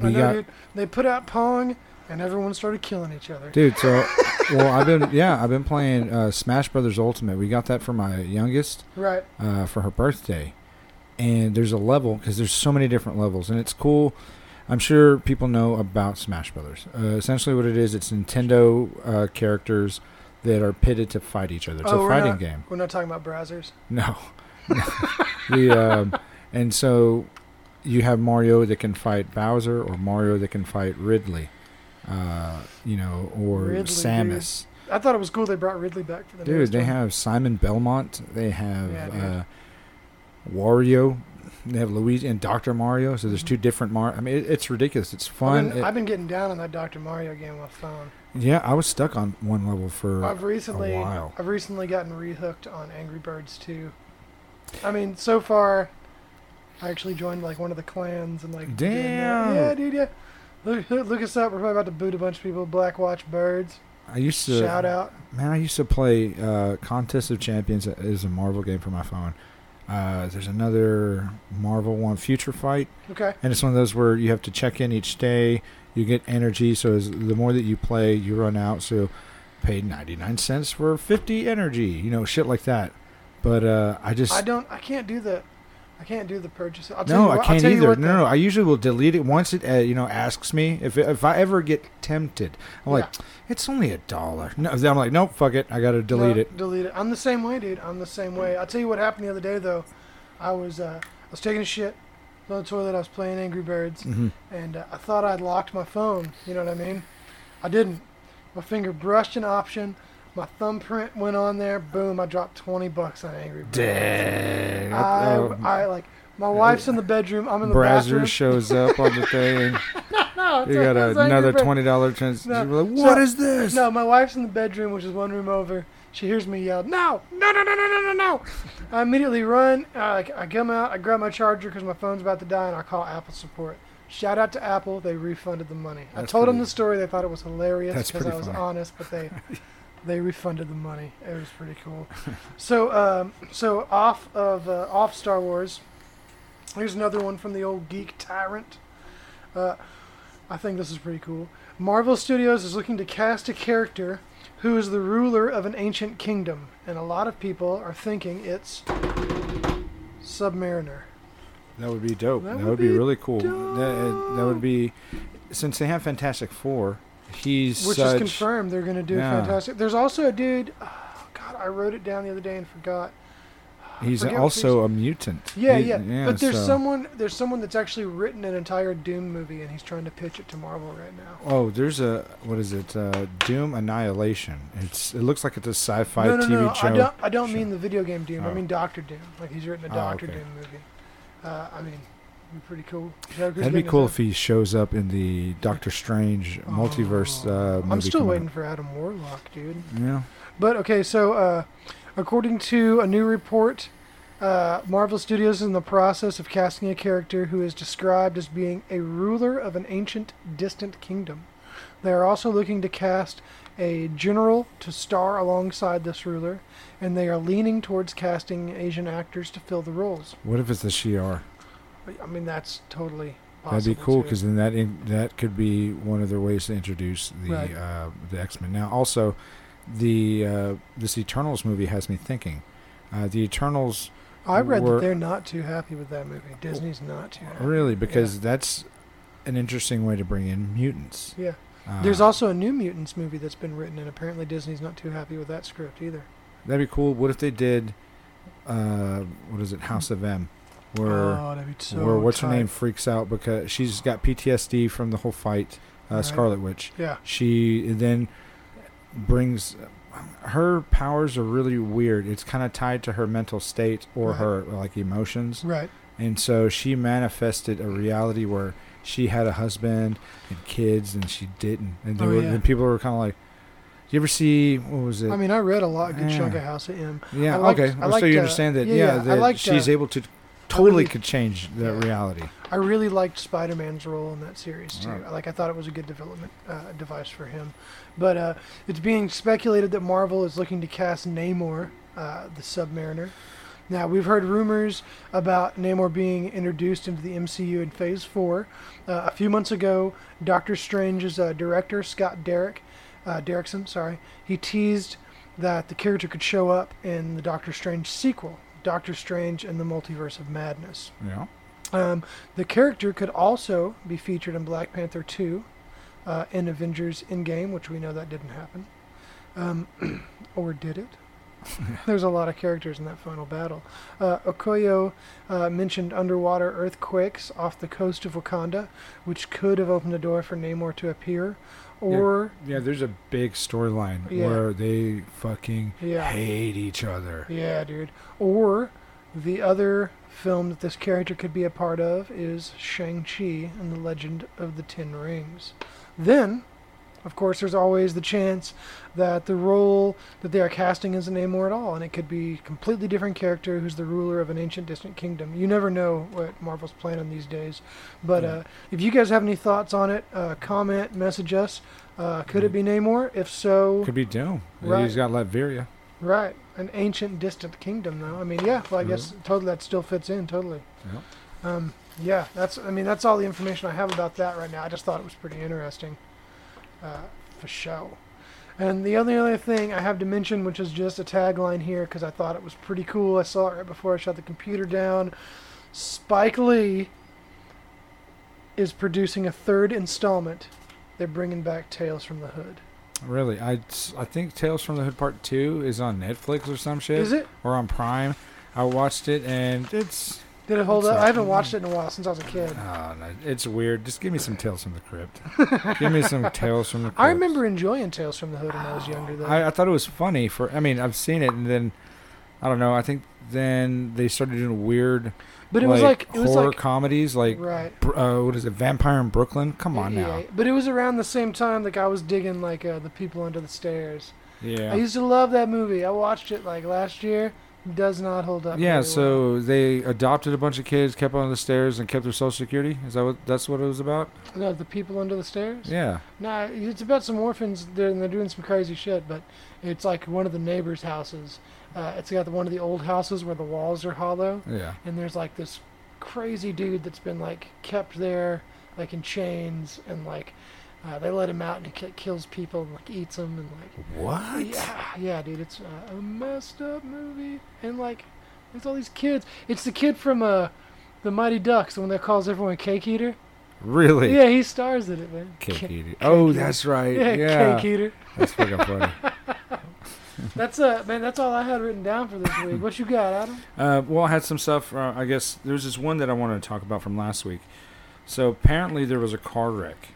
[0.00, 0.46] we know, got dude.
[0.74, 1.76] They put out Pong,
[2.10, 3.48] and everyone started killing each other.
[3.50, 3.78] dude.
[3.78, 4.04] So
[4.52, 7.38] well, I've been yeah, I've been playing uh, Smash Brothers Ultimate.
[7.38, 8.84] We got that for my youngest.
[8.96, 9.24] Right.
[9.38, 10.52] uh, for her birthday.
[11.18, 14.12] And there's a level because there's so many different levels, and it's cool.
[14.68, 16.86] I'm sure people know about Smash Brothers.
[16.96, 20.00] Uh, essentially, what it is, it's Nintendo uh, characters
[20.42, 21.82] that are pitted to fight each other.
[21.82, 22.64] It's Oh, a fighting not- game.
[22.68, 23.70] We're not talking about browsers.
[23.90, 24.16] No,
[25.50, 26.16] the um,
[26.52, 27.26] and so
[27.84, 31.48] you have Mario that can fight Bowser, or Mario that can fight Ridley,
[32.08, 34.66] uh, you know, or Ridley, Samus.
[34.90, 36.86] I thought it was cool they brought Ridley back for the Dude, they one.
[36.86, 38.22] have Simon Belmont.
[38.34, 39.44] They have Yeah,
[40.48, 41.18] uh, Wario.
[41.66, 43.16] They have Luigi and Doctor Mario.
[43.16, 44.14] So there's two different Mar.
[44.16, 45.12] I mean, it, it's ridiculous.
[45.12, 45.68] It's I've fun.
[45.70, 46.98] been, It- I've been getting down on that Dr.
[47.00, 48.10] Mario game on my phone.
[48.34, 50.24] yeah, I was stuck on one level for.
[50.24, 51.32] I've recently a while.
[51.38, 53.92] I've recently gotten rehooked on Angry Birds 2.
[54.84, 55.88] I mean, so far,
[56.82, 58.76] I actually joined like one of the clans and like.
[58.76, 59.54] Damn.
[59.54, 59.94] Yeah, dude.
[59.94, 60.06] Yeah.
[60.64, 61.52] Look, look us up.
[61.52, 62.66] We're probably about to boot a bunch of people.
[62.66, 63.78] Black Watch Birds.
[64.08, 64.60] I used to.
[64.60, 65.12] Shout out.
[65.32, 69.02] Man, I used to play uh, Contest of Champions is a Marvel game for my
[69.02, 69.34] phone.
[69.88, 73.34] Uh, there's another Marvel one, Future Fight, Okay.
[73.42, 75.62] and it's one of those where you have to check in each day.
[75.94, 78.82] You get energy, so as the more that you play, you run out.
[78.82, 79.08] So,
[79.62, 82.92] pay 99 cents for 50 energy, you know, shit like that.
[83.42, 84.66] But uh, I just I don't.
[84.70, 85.42] I can't do the.
[85.98, 86.90] I can't do the purchase.
[86.90, 87.88] I'll tell no, you what, I I'll can't either.
[87.88, 90.78] what, no, no, I usually will delete it once it uh, you know asks me
[90.82, 92.56] if if I ever get tempted.
[92.84, 93.06] I'm like,
[93.48, 94.52] it's only a dollar.
[94.56, 96.56] No, then I'm like, nope, fuck it, I gotta delete No, it.
[96.56, 96.92] Delete it.
[96.94, 97.78] I'm the same way, dude.
[97.80, 98.56] I'm the same way.
[98.56, 99.84] I'll tell you what happened the other day though.
[100.38, 101.96] I was uh, I was taking a shit
[102.50, 102.94] on the toilet.
[102.94, 106.32] I was playing Angry Birds, hmm and uh, I thought I'd locked my phone.
[106.46, 107.02] You know what I mean?
[107.62, 108.02] I didn't.
[108.54, 109.96] My finger brushed an option.
[110.34, 111.78] My thumbprint went on there.
[111.78, 112.20] Boom!
[112.20, 113.78] I dropped twenty bucks on Angry Birds.
[113.78, 114.65] Dang.
[114.96, 116.04] I, Oh, I like.
[116.38, 117.48] My wife's in the bedroom.
[117.48, 118.24] I'm in the Brazzers bathroom.
[118.26, 119.72] shows up on the thing.
[120.36, 122.46] no, You got Angry another twenty dollar trans.
[122.46, 123.74] No, You're like, so- what is this?
[123.74, 125.86] No, my wife's in the bedroom, which is one room over.
[126.12, 128.42] She hears me yell, "No, no, no, no, no, no, no, no!"
[128.92, 129.86] I immediately run.
[129.94, 130.90] Uh, I come out.
[130.90, 133.76] I grab my charger because my phone's about to die, and I call Apple support.
[134.08, 135.00] Shout out to Apple.
[135.00, 136.02] They refunded the money.
[136.14, 136.96] I That's told them the story.
[136.96, 138.58] They thought it was hilarious because I was funny.
[138.58, 139.30] honest, but they
[140.06, 141.12] they refunded the money.
[141.28, 142.06] It was pretty cool.
[142.56, 145.80] so um, so off of uh, off Star Wars.
[146.74, 148.78] Here's another one from the old geek tyrant.
[149.54, 149.76] Uh,
[150.50, 151.48] I think this is pretty cool.
[151.78, 154.20] Marvel Studios is looking to cast a character
[154.58, 158.44] who is the ruler of an ancient kingdom, and a lot of people are thinking
[158.44, 158.82] it's
[160.22, 161.02] Submariner.
[161.78, 162.42] That would be dope.
[162.44, 163.40] That That, would would be, be really cool.
[163.40, 164.92] That, that would be
[165.50, 166.98] since they have Fantastic Four.
[167.34, 169.40] He's Which such, is confirmed they're going to do Yeah.
[169.40, 169.76] fantastic.
[169.78, 170.72] There's also a dude.
[170.80, 173.12] Oh God, I wrote it down the other day and forgot.
[174.02, 175.54] He's also a mutant.
[175.56, 176.26] Yeah, He- yeah.
[176.26, 177.08] But there's so- someone.
[177.16, 180.46] There's someone that's actually written an entire Doom movie, and he's trying to pitch it
[180.48, 181.38] to Marvel right now.
[181.50, 182.94] Oh, there's a what is it?
[182.94, 184.60] Uh, Doom Annihilation.
[184.82, 186.72] It's it looks like it's a sci-fi no, no, TV no.
[186.74, 186.88] show.
[186.88, 187.14] I don't.
[187.22, 187.54] I don't show.
[187.54, 188.44] mean the video game Doom.
[188.44, 188.54] I Oh.
[188.54, 189.18] mean Doctor Doom.
[189.40, 190.34] Like he's written a Oh, Doctor okay.
[190.34, 190.82] Doom movie.
[191.42, 191.98] Uh, I mean,
[192.66, 193.12] pretty cool.
[193.38, 197.76] That'd be cool if he shows up in the Doctor Strange own- multiverse Oh, uh,
[197.80, 197.92] movie.
[197.92, 198.54] I'm still waiting up.
[198.54, 199.82] for Adam Warlock, dude.
[200.00, 200.22] Yeah.
[200.58, 201.64] But okay, so uh,
[202.16, 203.88] according to a new report,
[204.40, 208.48] uh, Marvel Studios is in the process of casting a character who is described as
[208.48, 211.44] being a ruler of an ancient, distant kingdom.
[212.02, 213.42] They are also looking to cast
[213.78, 216.60] a general to star alongside this ruler,
[217.00, 220.34] and they are leaning towards casting Asian actors to fill the roles.
[220.44, 221.42] What if it's a Shi'ar?
[222.22, 223.80] I mean, that's totally possible.
[223.80, 226.74] That'd be cool because then that in, that could be one of their ways to
[226.74, 227.74] introduce the Right.
[227.74, 228.72] uh, the X Men.
[228.72, 229.34] Now, also,
[229.92, 232.62] the uh, this Eternals movie has me thinking.
[233.12, 234.10] Uh, the Eternals,
[234.46, 236.42] I read were- that they're not too happy with that movie.
[236.60, 237.64] Disney's not too happy.
[237.64, 238.84] really, because that's
[239.44, 241.34] an interesting way to bring in mutants.
[241.38, 241.52] Yeah.
[241.88, 245.10] Uh, There's also a New Mutants movie that's been written, and apparently Disney's not too
[245.10, 246.24] happy with that script either.
[246.66, 247.14] that'd be cool.
[247.14, 247.94] What if they did,
[248.66, 250.48] uh, what is it, House of M,
[250.96, 255.18] where oh, so where what's her name freaks out because she's got PTSD from the
[255.18, 255.78] whole fight,
[256.10, 256.24] uh, Right.
[256.24, 256.92] Scarlet Witch.
[256.98, 258.28] Yeah, she then
[259.14, 259.76] brings
[260.42, 262.26] her powers are really weird.
[262.26, 264.38] It's kind of tied to her mental state or Right.
[264.38, 265.90] her like emotions, right.
[266.18, 271.48] and so she manifested a reality where she had a husband and kids, and she
[271.58, 271.96] didn't.
[272.04, 272.48] And, Oh, were, yeah.
[272.52, 273.36] and people were kind of like,
[274.10, 275.30] "You ever see what was it?
[275.30, 277.20] I mean, I read a lot, good chunk of House of M.
[277.32, 277.94] yeah, I liked- okay.
[278.00, 278.86] I liked, so you uh, understand that?
[278.88, 280.22] yeah, Yeah, yeah, that liked, she's uh, able to
[280.68, 281.98] totally really- could change the Yeah.
[282.06, 282.48] reality.
[282.70, 285.08] I really liked Spider-Man's role in that series too.
[285.10, 285.30] Right.
[285.32, 287.74] Like, I thought it was a good development uh, device for him.
[288.18, 288.54] But uh,
[288.88, 293.30] it's being speculated that Marvel is looking to cast Namor, uh, the Submariner.
[293.88, 298.66] Now, we've heard rumors about Namor being introduced into the MCU in Phase 4.
[299.06, 302.82] Uh, a few months ago, Doctor Strange's uh, director, Scott Derrick,
[303.24, 305.16] uh, Derrickson, sorry, he teased
[305.56, 309.84] that the character could show up in the Doctor Strange sequel, Doctor Strange and the
[309.84, 311.10] Multiverse of Madness.
[311.26, 311.46] Yeah.
[311.92, 312.22] Um,
[312.54, 315.64] the character could also be featured in Black Panther 2
[316.24, 318.86] uh, in Avengers Endgame, which we know that didn't happen.
[319.56, 319.88] Um,
[320.54, 321.08] or did it?
[322.06, 323.82] There's a lot of characters in that final battle.
[324.20, 325.12] Uh, Okoye
[325.48, 328.88] uh, mentioned underwater earthquakes off the coast of Wakanda,
[329.24, 331.56] which could have opened the door for Namor to appear.
[332.00, 334.46] Or, Yeah, there's a big storyline Yeah.
[334.46, 337.46] where they fucking yeah, hate each other.
[337.48, 338.10] yeah, dude.
[338.38, 338.90] Or
[339.34, 343.98] the other film that this character could be a part of is Shang-Chi and the
[344.00, 345.72] Legend of the Ten Rings.
[346.18, 346.64] Then,
[347.26, 348.72] of course, there's always the chance
[349.16, 352.54] that the role that they are casting isn't Namor at all, and it could be
[352.54, 355.54] a completely different character who's the ruler of an ancient distant kingdom.
[355.54, 357.82] You never know what Marvel's planning these days.
[358.22, 358.48] But Yeah.
[358.50, 358.62] uh,
[358.92, 361.80] if you guys have any thoughts on it, uh, comment, message us.
[362.16, 363.30] Uh, could it be Namor?
[363.34, 364.62] If so, Could be Doom.
[364.80, 365.02] Right.
[365.02, 365.86] He's got Latveria.
[366.20, 368.40] Right, an ancient, distant kingdom, though.
[368.40, 368.82] I mean, yeah.
[368.90, 370.80] Well, I guess totally that still fits in totally.
[371.12, 371.22] Yep.
[371.64, 372.78] Um, yeah, that's.
[372.78, 374.82] I mean, that's all the information I have about that right now.
[374.84, 376.16] I just thought it was pretty interesting,
[377.06, 377.22] uh,
[377.58, 378.16] for show.
[378.78, 382.02] And the only other thing I have to mention, which is just a tagline here,
[382.04, 383.38] because I thought it was pretty cool.
[383.38, 385.32] I saw it right before I shut the computer down.
[385.92, 387.08] Spike Lee
[388.76, 390.68] is producing a third installment.
[391.16, 392.80] They're bringing back Tales from the Hood.
[393.24, 393.80] Really, I,
[394.18, 397.32] I think Tales from the Hood Part Two is on Netflix or some shit, Is
[397.32, 397.48] it?
[397.64, 398.34] or on Prime.
[398.74, 401.14] I watched it and it's Did it hold up?
[401.14, 402.76] not- I haven't watched it in a while since I was a kid.
[402.76, 404.04] oh, no, it's weird.
[404.04, 405.40] Just give me some Tales from the Crypt.
[405.98, 407.20] give me some Tales from the Crypt.
[407.20, 409.46] I remember enjoying Tales from the Hood when I was younger, though.
[409.46, 410.70] I, I thought it was funny for.
[410.72, 411.92] I mean, I've seen it and then
[412.62, 412.94] I don't know.
[412.94, 415.32] I think then they started doing weird,
[415.70, 417.92] but it was like it was horror like comedies, like right.
[418.02, 419.72] uh, what is it, Vampire in Brooklyn?
[419.74, 420.38] Come on now.
[420.38, 423.10] Yeah, but it was around the same time like I was digging like uh, the
[423.10, 424.32] people under the stairs.
[424.62, 424.92] Yeah.
[424.92, 426.04] I used to love that movie.
[426.04, 427.52] I watched it like last year.
[427.94, 428.78] Does not hold up.
[428.80, 432.32] Yeah, so they adopted a bunch of kids, kept on the stairs, and kept their
[432.32, 432.98] social security.
[433.06, 434.28] Is that what that's what it was about?
[434.56, 435.86] no, the people under the stairs.
[435.88, 436.18] Yeah.
[436.40, 437.86] Nah, it's about some orphans.
[437.94, 439.42] They're, and they're doing some crazy shit, but
[439.82, 441.60] it's like one of the neighbors' houses.
[441.94, 444.62] Uh, it's got the, one of the old houses where the walls are hollow.
[444.68, 444.94] Yeah.
[445.04, 445.80] and there's like this
[446.18, 448.62] crazy dude that's been like kept there
[448.98, 450.54] like in chains, and like
[451.06, 454.24] uh, they let him out and he kills people and like eats them and like
[454.24, 454.66] What?
[454.66, 458.24] yeah, yeah, dude, it's uh, a messed up movie, and like
[458.72, 459.46] there's all these kids.
[459.68, 460.68] It's the kid from uh
[461.22, 463.34] the Mighty Ducks, the one that calls everyone cake eater.
[463.80, 464.34] Really?
[464.34, 465.56] Yeah, he stars in it, man.
[465.60, 466.14] Cake Ca- eater.
[466.22, 466.60] Oh, eater.
[466.60, 467.16] that's right.
[467.16, 467.76] yeah, Yeah.
[467.76, 468.12] cake eater.
[468.36, 469.12] That's fucking funny.
[470.54, 472.82] That's uh man, that's all I had written down for this week.
[472.82, 473.56] What you got, Adam?
[473.78, 474.94] Uh, well, I had some stuff.
[474.94, 477.60] Uh, I guess there's this one that I wanted to talk about from last week.
[478.26, 480.08] So apparently there was a car wreck.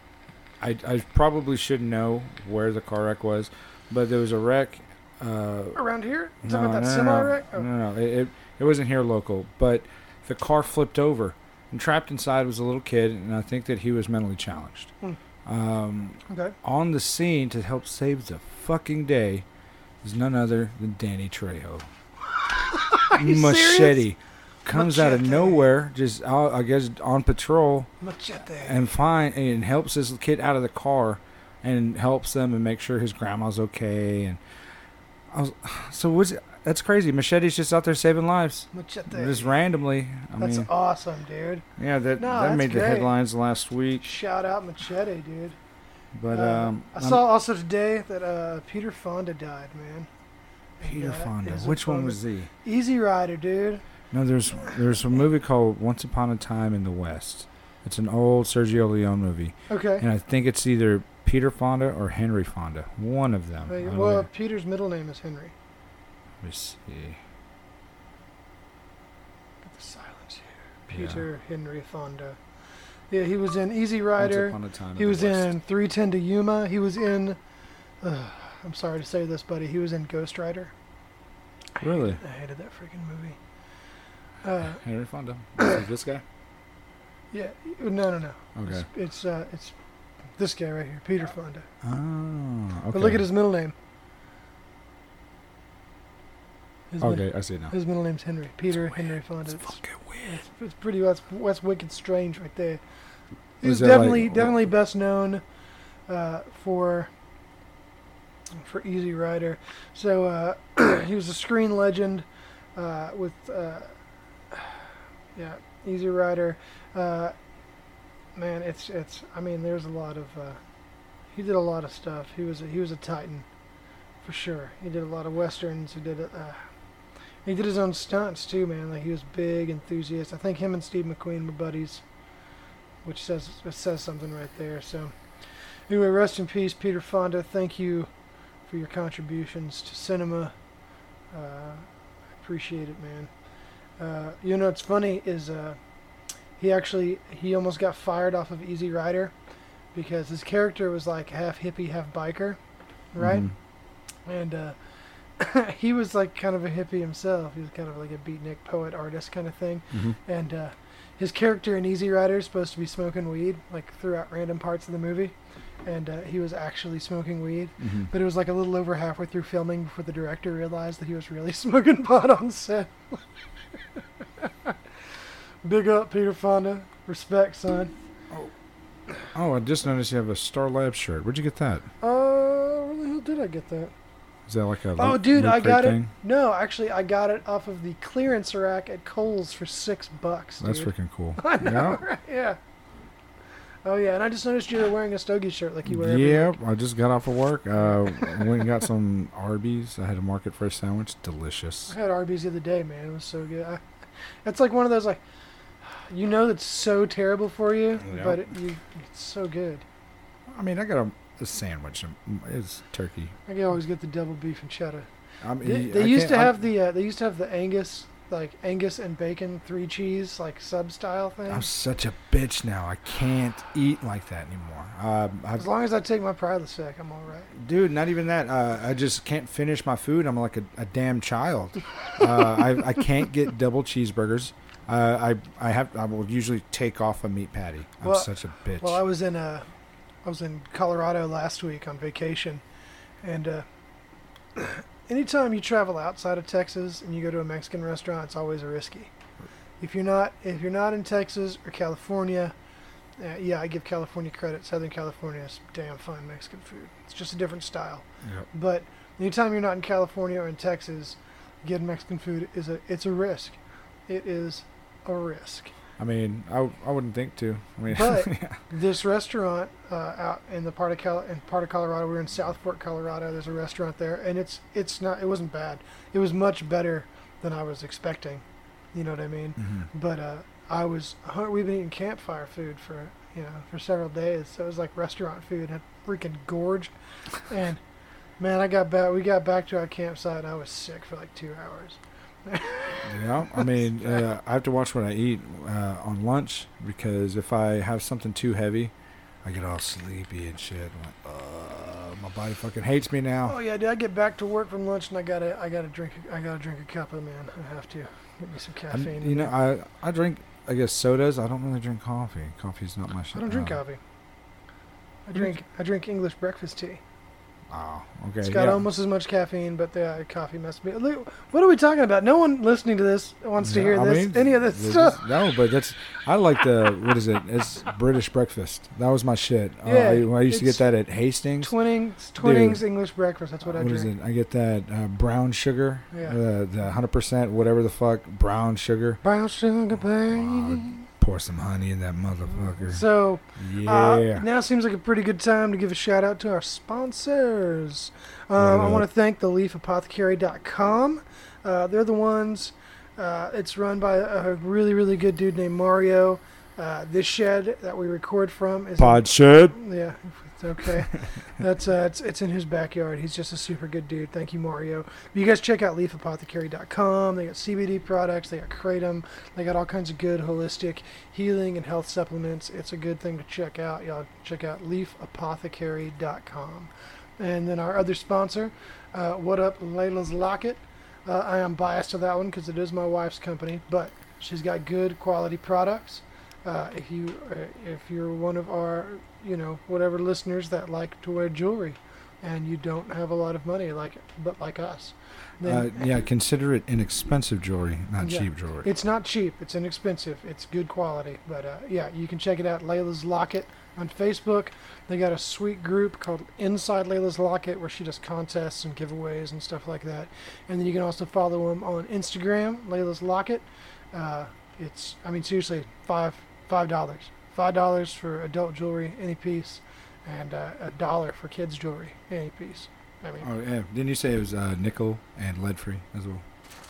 [0.63, 3.51] I, I probably should know where the car wreck was,
[3.91, 4.79] but there was a wreck.
[5.21, 6.31] Uh, Around here?
[6.45, 7.47] no, about that no, semi no, wreck?
[7.53, 7.61] Oh.
[7.63, 9.83] no, no, it, it it wasn't here local, but
[10.29, 11.35] the car flipped over,
[11.71, 14.91] and trapped inside was a little kid, and I think that he was mentally challenged.
[15.01, 15.13] Hmm.
[15.47, 16.53] Um, Okay.
[16.65, 19.45] on the scene to help save the fucking day
[20.05, 21.81] is none other than Danny Trejo.
[23.21, 24.15] Machete serious?
[24.71, 28.55] Comes out of nowhere, just I guess on patrol, Machete.
[28.69, 31.19] and find and helps this kid out of the car,
[31.63, 34.25] and helps them and make sure his grandma's okay.
[34.25, 34.39] And
[35.35, 35.53] I was,
[35.91, 37.11] so was that's crazy.
[37.13, 39.25] Machete's just out there saving lives, Machete.
[39.25, 40.09] just randomly.
[40.33, 41.63] I That's mean, awesome, dude.
[41.81, 44.05] yeah, that No, that made the headlines last week.
[44.05, 45.53] Shout out Machete, dude.
[46.23, 50.07] But Uh, um, I I'm- saw also today that uh, Peter Fonda died, man.
[50.83, 51.53] Peter that Fonda.
[51.53, 52.43] Which one was he?
[52.67, 53.81] Easy Rider, dude.
[54.13, 57.47] No, there's there's a movie called Once Upon a Time in the West.
[57.87, 59.99] It's an old Sergio Leone movie, Okay.
[60.03, 62.87] and I think it's either Peter Fonda or Henry Fonda.
[62.97, 63.69] One of them.
[63.69, 64.29] Hey, well, know.
[64.33, 65.53] Peter's middle name is Henry.
[66.43, 66.77] Let me see.
[69.63, 70.41] Get the silence
[70.89, 71.07] here.
[71.07, 72.37] Peter Henry Fonda.
[73.11, 74.51] Yeah, he was in Easy Rider.
[74.51, 74.97] Once Upon a Time.
[74.97, 75.47] He in was the West.
[75.49, 76.69] in 310 to Yuma.
[76.69, 77.37] He was in.
[78.03, 78.29] Uh,
[78.65, 79.67] I'm sorry to say this, buddy.
[79.67, 80.73] He was in Ghost Rider.
[81.77, 82.17] I hated- Really?
[82.25, 83.35] I hated that freaking movie.
[84.45, 85.37] Uh, Henry Fonda.
[85.59, 86.21] Is this guy?
[87.33, 87.49] yeah,
[87.79, 88.31] no, no, no.
[88.63, 88.79] Okay.
[88.79, 89.73] It's it's, uh, it's
[90.39, 91.63] this guy right here, Peter Fonda.
[91.85, 92.79] Oh.
[92.83, 92.91] Okay.
[92.93, 93.73] But look at his middle name.
[96.91, 97.69] His, Okay, I see it now.
[97.69, 98.49] his middle name's Henry.
[98.57, 99.53] Peter Henry Fonda.
[99.53, 100.35] It's fucking weird.
[100.35, 101.01] it's, it's pretty.
[101.01, 102.81] That's that's wicked strange right there.
[103.61, 105.43] He was He's that like- definitely definitely best known
[106.09, 107.09] uh, for
[108.65, 109.59] for Easy Rider.
[109.95, 110.55] So uh,
[111.07, 112.25] he was a screen legend
[112.77, 113.81] uh, with uh,
[115.39, 115.55] yeah
[115.87, 116.57] Easy Rider.
[116.95, 117.31] Uh,
[118.37, 119.23] man, it's it's.
[119.35, 120.27] I mean, there's a lot of.
[120.39, 120.53] Uh,
[121.37, 122.27] he did a lot of stuff.
[122.37, 123.45] He was a, he was a titan,
[124.25, 124.73] for sure.
[124.83, 125.95] He did a lot of westerns.
[125.95, 126.21] He did.
[126.21, 126.53] Uh,
[127.47, 128.91] he did his own stunts too, man.
[128.91, 130.35] Like he was big enthusiast.
[130.35, 132.03] I think him and Steve McQueen were buddies,
[133.05, 134.83] which says says something right there.
[134.83, 135.11] So,
[135.89, 137.43] anyway, rest in peace, Peter Fonda.
[137.43, 138.07] Thank you
[138.69, 140.53] for your contributions to cinema.
[141.35, 143.29] Uh, I appreciate it, man.
[144.01, 145.75] Uh, you know, what's funny is uh,
[146.61, 149.31] he actually he almost got fired off of Easy Rider
[149.95, 152.57] because his character was like half hippie, half biker,
[153.15, 153.43] right?
[153.43, 153.51] Mhm.
[154.29, 154.73] and uh,
[155.79, 157.55] he was like kind of a hippie himself.
[157.55, 159.83] He was kind of like a beatnik poet artist kind of thing.
[159.93, 160.15] Mhm.
[160.29, 160.69] And uh,
[161.19, 164.87] his character in Easy Rider is supposed to be smoking weed like throughout random parts
[164.89, 165.33] of the movie,
[165.87, 167.69] and uh, he was actually smoking weed.
[167.83, 168.07] Mhm.
[168.11, 171.07] But it was like a little over halfway through filming before the director realized that
[171.09, 172.89] he was really smoking pot on set.
[175.69, 176.83] Big up, Peter Fonda.
[177.07, 177.95] Respect, son.
[178.33, 178.49] Oh,
[179.37, 181.25] oh, I just noticed you have a Star Lab shirt.
[181.25, 181.83] Where'd you get that?
[182.03, 183.89] Uh, where the hell did I get that?
[184.49, 186.03] Is that like a Oh, loot- dude, I got it.
[186.25, 190.61] No, actually, I got it off of the clearance rack at Kohl's for six bucks.
[190.61, 191.35] That's freaking cool.
[191.45, 192.05] I know, Yeah.
[192.05, 192.19] right?
[192.29, 192.55] Yeah.
[193.85, 196.17] Oh yeah, and I just noticed you were wearing a Stogie shirt like you wear.
[196.19, 196.69] Yep, week.
[196.69, 197.67] I just got off of work.
[197.67, 198.05] Uh,
[198.41, 199.99] went and got some Arby's.
[199.99, 201.15] I had a market fresh sandwich.
[201.23, 201.95] Delicious.
[201.97, 203.07] I had Arby's the other day, man.
[203.09, 203.65] It was so good.
[203.65, 203.79] I,
[204.45, 205.21] it's like one of those like,
[206.15, 208.25] you know, that's so terrible for you, Yep.
[208.25, 208.77] but it, you,
[209.09, 209.79] it's so good.
[210.59, 212.05] I mean, I got a, a sandwich.
[212.05, 213.31] Um, It's turkey.
[213.49, 215.05] I can always get the double beef and cheddar.
[215.43, 217.51] I mean, They, they used to I- have the uh, they used to have the
[217.51, 221.51] Angus like Angus and bacon three cheese like sub style thing.
[221.51, 222.87] I'm such a bitch now.
[222.87, 224.87] I can't eat like that anymore.
[225.01, 227.43] Uh, As long as I take my Prilosec, I'm all right.
[227.67, 228.49] dude, not even that.
[228.49, 230.27] Uh, I just can't finish my food.
[230.27, 231.71] I'm like a, a damn child.
[232.21, 234.53] uh, I, I can't get double cheeseburgers.
[234.89, 237.85] Uh, I I have I will usually take off a meat patty.
[238.01, 238.83] I'm Well- such a bitch.
[238.83, 239.63] Well, I was in uh,
[240.27, 242.61] I was in Colorado last week on vacation,
[243.23, 243.63] and uh,
[245.11, 248.63] anytime you travel outside of Texas and you go to a Mexican restaurant, it's always
[248.63, 249.09] a risky.
[249.83, 252.55] If you're not if you're not in Texas or California,
[253.23, 254.65] uh, yeah, I give California credit.
[254.65, 256.89] Southern California is damn fine Mexican food.
[257.05, 258.03] It's just a different style.
[258.35, 258.47] Yep.
[258.55, 258.83] But
[259.19, 261.17] anytime you're not in California or in Texas,
[261.67, 263.53] getting Mexican food is a it's a risk.
[264.09, 264.63] It is
[265.07, 265.71] a risk.
[266.01, 267.57] I mean, I, I wouldn't think to.
[267.79, 268.57] I mean, But- yeah.
[268.73, 272.27] This restaurant uh, out in the part of Cal- in part of Colorado, we're in
[272.27, 273.33] South Fork, Colorado.
[273.33, 275.79] There's a restaurant there, and it's it's not it wasn't bad.
[276.13, 277.05] It was much better
[277.43, 278.41] than I was expecting.
[278.95, 279.55] You know what I mean?
[279.59, 280.01] Mhm.
[280.01, 280.37] But uh,
[280.71, 281.17] I was
[281.49, 284.97] we've been eating campfire food for you know for several days, so it was like
[284.97, 285.71] restaurant food.
[285.71, 286.91] I freaking gorged,
[287.53, 287.77] and
[288.41, 289.13] man, I got back.
[289.13, 290.39] We got back to our campsite.
[290.45, 291.93] and I was sick for like two hours.
[293.23, 297.37] Yeah, I mean, uh, I have to watch what I eat uh, on lunch because
[297.37, 298.91] if I have something too heavy,
[299.45, 300.91] I get all sleepy and shit.
[300.93, 303.53] I'm like, uh, my body fucking hates me now.
[303.55, 305.89] Oh yeah, dude, I get back to work from lunch and I gotta I gotta
[305.89, 307.51] drink I gotta drink a cup of man.
[307.59, 308.09] I have to get
[308.53, 309.29] me some I'm- caffeine.
[309.29, 311.39] you know, I I drink, I guess sodas.
[311.39, 312.53] I don't really drink coffee.
[312.59, 313.37] Coffee's not my shit.
[313.37, 313.97] I don't drink Uh, coffee.
[315.29, 316.99] I drink I drink English breakfast tea.
[317.73, 318.41] Oh, okay.
[318.41, 318.73] It's got yeah.
[318.73, 320.91] almost as much caffeine, but the uh, coffee must be.
[320.93, 322.25] Look, What are we talking about?
[322.25, 324.27] No one listening to this wants to hear I this.
[324.27, 325.23] mean, any of this this stuff.
[325.23, 325.95] is- no, but that's
[326.27, 327.41] I like the what is it?
[327.49, 328.89] It's British breakfast.
[328.99, 329.71] That was my shit.
[329.87, 331.69] Uh, Yeah, I, I used to get that at Hastings.
[331.69, 333.53] Twinings, Twinings English breakfast.
[333.53, 334.21] That's what I What is drink.
[334.21, 334.25] it?
[334.25, 336.01] I get that uh, brown sugar.
[336.17, 336.29] Yeah.
[336.31, 339.19] Uh, the hundred percent whatever the fuck brown sugar.
[339.23, 340.83] Brown sugar, baby.
[341.21, 342.93] Pour some honey in that motherfucker.
[342.93, 343.39] So
[343.73, 343.93] Yeah.
[343.93, 346.63] Uh, now seems like a pretty good time to give a shout out to our
[346.63, 348.11] sponsors.
[348.49, 351.21] Um, I want to thank the leafapothecary.com.
[351.65, 352.73] Uh, they're the ones.
[353.19, 356.41] Uh, it's run by a really, really good dude named Mario.
[356.79, 359.73] Uh, this shed that we record from is Pod shed.
[359.91, 360.15] yeah,
[360.61, 361.07] it's okay.
[361.59, 363.21] That's uh, it's it's in his backyard.
[363.21, 364.33] He's just a super good dude.
[364.33, 365.07] Thank you, Mario.
[365.33, 367.37] You guys check out leafapothecary.com.
[367.37, 368.51] They got CBD products.
[368.51, 369.25] They got kratom.
[369.57, 370.99] They got all kinds of good holistic
[371.33, 372.69] healing and health supplements.
[372.71, 374.05] It's a good thing to check out.
[374.05, 376.89] Y'all check out leafapothecary.com.
[377.39, 378.71] And then our other sponsor,
[379.15, 380.77] uh, What Up Layla's Locket.
[381.27, 384.61] Uh, I am biased to that one because it is my wife's company, but she's
[384.61, 386.21] got good quality products.
[386.67, 387.55] Uh, if you uh,
[387.87, 389.07] if you're one of our
[389.45, 391.95] you know whatever listeners that like to wear jewelry,
[392.43, 395.13] and you don't have a lot of money like but like us,
[395.63, 398.39] Uh, then yeah, consider it inexpensive jewelry, not Yeah.
[398.41, 398.83] cheap jewelry.
[398.87, 399.55] it's not cheap.
[399.61, 400.39] It's inexpensive.
[400.49, 401.39] It's good quality.
[401.49, 402.83] But uh, yeah, you can check it out.
[402.83, 403.67] Layla's Locket
[403.99, 404.69] on Facebook.
[405.09, 409.53] They got a sweet group called Inside Layla's Locket where she does contests and giveaways
[409.53, 410.29] and stuff like that.
[410.69, 413.61] And then you can also follow them on Instagram, Layla's Locket.
[414.15, 414.47] Uh,
[414.79, 416.35] it's I mean seriously five
[416.69, 417.21] five dollars
[417.61, 419.83] five dollars for adult jewelry any piece,
[420.27, 422.89] and uh, a dollar for kids jewelry any piece.
[423.23, 426.27] I mean, oh yeah, didn't you say it was uh, nickel and lead free as
[426.27, 426.41] well?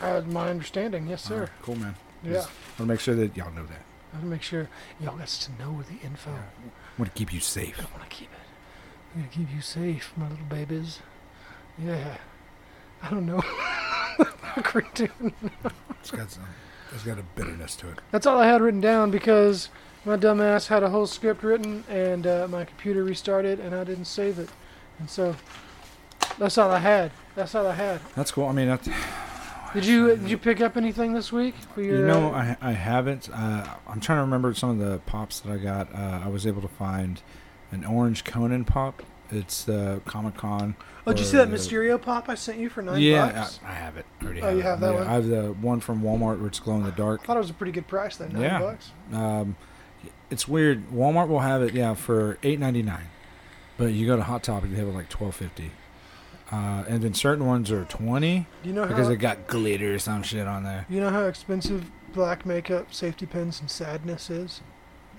[0.01, 1.49] uh, my understanding, yes sir.
[1.51, 1.97] Oh, cool man.
[2.23, 3.81] yeah, Just want to make sure that y'all know that.
[4.13, 4.69] I want to make sure
[5.01, 6.31] y'all gets to know the info.
[6.97, 7.81] Want to keep you safe.
[7.81, 8.39] I want to keep it.
[9.17, 11.01] I'm gonna keep you safe, my little babies.
[11.85, 12.17] Yeah.
[13.03, 13.43] I don't know.
[14.61, 16.45] It's got some.
[16.93, 17.99] It's got a bitterness to it.
[18.13, 19.69] That's all I had written down because
[20.05, 24.07] my dumbass had a whole script written and uh, my computer restarted and I didn't
[24.07, 24.49] save it.
[24.99, 25.37] And so
[26.39, 27.13] that's all I had.
[27.35, 28.01] That's all I had.
[28.15, 28.47] That's cool.
[28.47, 28.89] I mean, that's,
[29.75, 31.99] Did you did you pick up anything this week for your?
[32.01, 33.29] you know, uh, I I haven't.
[33.33, 35.95] Uh, I'm trying to remember some of the pops that I got.
[35.95, 37.23] Uh, I was able to find
[37.71, 39.03] an orange Conan pop.
[39.31, 40.75] It's the Comic Con.
[41.07, 43.61] oh, did you see that Mysterio pop I sent you for nine Yeah, bucks?
[43.65, 44.05] I, I have it.
[44.21, 44.65] I already Oh, have you it.
[44.65, 45.07] have that Yeah, one?
[45.07, 47.21] I have the one from Walmart where it's glow in the dark.
[47.23, 48.33] I thought it was a pretty good price then.
[48.33, 48.59] Nine Yeah.
[48.59, 48.91] bucks.
[49.13, 49.57] Um,
[50.31, 50.89] it's weird.
[50.91, 53.09] Walmart will have it, yeah, for eight ninety nine,
[53.77, 55.73] but you go to Hot Topic, they have it like twelve fifty.
[56.53, 59.13] Uh, and then certain ones are twenty you know because how?
[59.13, 60.85] it got glitter or some shit on there.
[60.89, 64.61] You know how expensive black makeup, safety pins, and sadness is?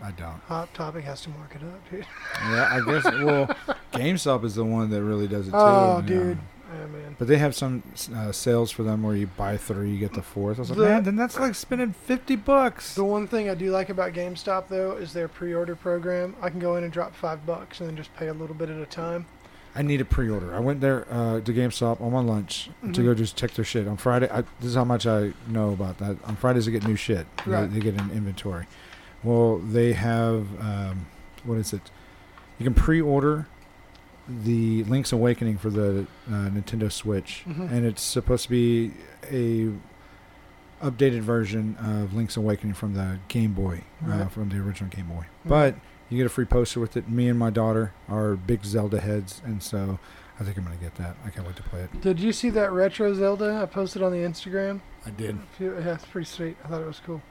[0.04, 0.42] I don't.
[0.48, 2.06] Hot Topic has to mark it up, dude.
[2.50, 3.04] Yeah, I guess.
[3.06, 3.46] Well,
[3.94, 5.58] GameStop is the one that really does it too.
[5.58, 6.40] Oh, dude.
[6.72, 7.16] Man.
[7.20, 7.84] But they have some
[8.16, 10.58] uh, sales for them where you buy three, you get the fourth.
[10.58, 12.96] I was like, The- man, then that's like spending fifty bucks.
[12.96, 16.36] The one thing I do like about GameStop, though, is their pre-order program.
[16.42, 18.70] I can go in and drop five bucks and then just pay a little bit
[18.70, 19.26] at a time.
[19.74, 20.54] I need a pre-order.
[20.54, 23.06] I went there uh, to GameStop on my lunch to Mhm.
[23.06, 24.28] go just check their shit on Friday.
[24.30, 26.18] I, this is how much I know about that.
[26.26, 27.26] On Fridays they get new shit.
[27.46, 28.66] They- They, get an inventory.
[29.24, 31.06] Well, they have um,
[31.46, 31.90] what is it?
[32.60, 33.48] You can pre-order
[34.44, 37.72] the Link's Awakening for the uh, Nintendo Switch, Mhm.
[37.72, 38.94] and it's supposed to be
[39.32, 39.72] a
[40.86, 45.26] updated version of Link's Awakening from the Game Boy, uh, from the original Game Boy.
[45.46, 45.50] Mhm.
[45.50, 45.76] But
[46.10, 47.10] you get a free poster with it.
[47.10, 50.00] Me and my daughter are big Zelda heads, and so
[50.40, 51.16] I think I'm gonna get that.
[51.26, 52.02] I can't wait to play it.
[52.02, 54.82] Did you see that retro Zelda I posted on the Instagram?
[55.06, 55.38] I did.
[55.60, 56.58] Yeah, it's pretty sweet.
[56.64, 57.22] I thought it was cool.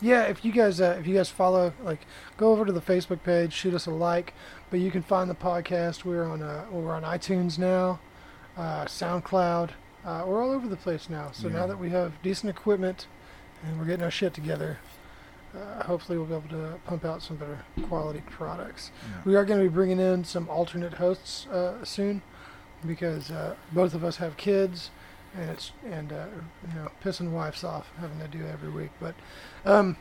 [0.00, 2.00] Yeah, if you guys uh, if you guys follow, like,
[2.36, 4.34] go over to the Facebook page, shoot us a like.
[4.70, 6.04] But you can find the podcast.
[6.04, 8.00] We're on uh, we're on iTunes now,
[8.56, 9.70] uh, SoundCloud.
[10.04, 11.30] Uh, we're all over the place now.
[11.32, 11.54] So Yeah.
[11.54, 13.06] now that we have decent equipment
[13.64, 14.78] and we're getting our shit together,
[15.56, 18.90] uh, hopefully we'll be able to pump out some better quality products.
[19.02, 19.22] Yeah.
[19.24, 22.20] We are going to be bringing in some alternate hosts uh, soon
[22.86, 24.90] because uh, both of us have kids,
[25.36, 26.26] and it's and uh,
[26.68, 28.90] you know pissing wives off having to do every week.
[29.00, 29.14] But
[29.64, 29.96] um,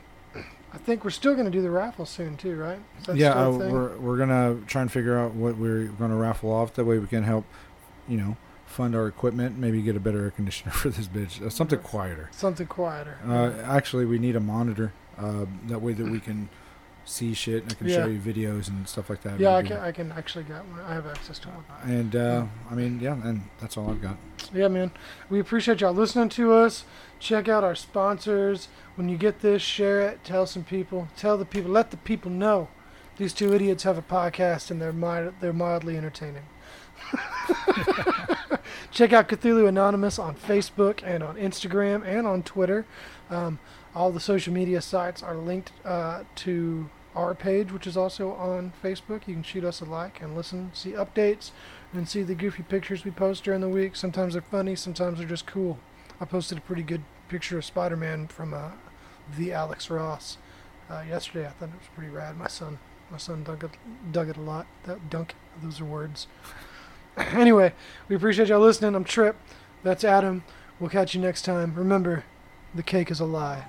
[0.73, 2.79] I think we're still going to do the raffle soon too, right?
[3.13, 6.73] Yeah, uh, we're we're gonna try and figure out what we're gonna raffle off.
[6.73, 7.45] That way we can help,
[8.07, 9.57] you know, fund our equipment.
[9.57, 11.41] Maybe get a better air conditioner for this bitch.
[11.41, 12.29] Uh, something quieter.
[12.31, 13.17] something quieter.
[13.27, 14.93] Uh, actually, we need a monitor.
[15.17, 16.49] Uh, that way that we can
[17.05, 17.63] see shit.
[17.63, 19.39] and I can show you videos and stuff like that.
[19.39, 20.79] yeah, I can I can actually get one.
[20.81, 21.63] I have access to one.
[21.83, 24.17] And uh, I mean, yeah, and that's all I've got.
[24.53, 24.91] Yeah, man.
[25.29, 26.85] We appreciate y'all listening to us.
[27.19, 28.67] Check out our sponsors.
[28.95, 30.23] When you get this, share it.
[30.23, 31.07] Tell some people.
[31.15, 31.71] Tell the people.
[31.71, 32.67] Let the people know
[33.17, 36.43] these two idiots have a podcast and they're mild, they're mildly entertaining.
[38.91, 42.85] Check out Cthulhu Anonymous on Facebook and on Instagram and on Twitter.
[43.29, 43.59] Um,
[43.95, 48.73] all the social media sites are linked uh, to our page, which is also on
[48.83, 49.27] Facebook.
[49.27, 51.51] You can shoot us a like and listen, see updates,
[51.93, 53.95] and see the goofy pictures we post during the week.
[53.95, 55.77] Sometimes they're funny, sometimes they're just cool.
[56.19, 58.71] I posted a pretty good picture of Spider-Man from uh,
[59.37, 60.37] the Alex Ross
[60.89, 61.45] uh, yesterday.
[61.45, 62.37] I thought it was pretty rad.
[62.37, 62.79] My son,
[63.11, 63.71] my son dug it,
[64.11, 64.65] dug it a lot.
[64.85, 66.27] That dunk, those are words.
[67.17, 67.73] anyway,
[68.07, 68.95] we appreciate y'all listening.
[68.95, 69.35] I'm Trip.
[69.83, 70.43] That's Adam.
[70.79, 71.75] We'll catch you next time.
[71.75, 72.23] Remember,
[72.73, 73.65] the cake is a lie.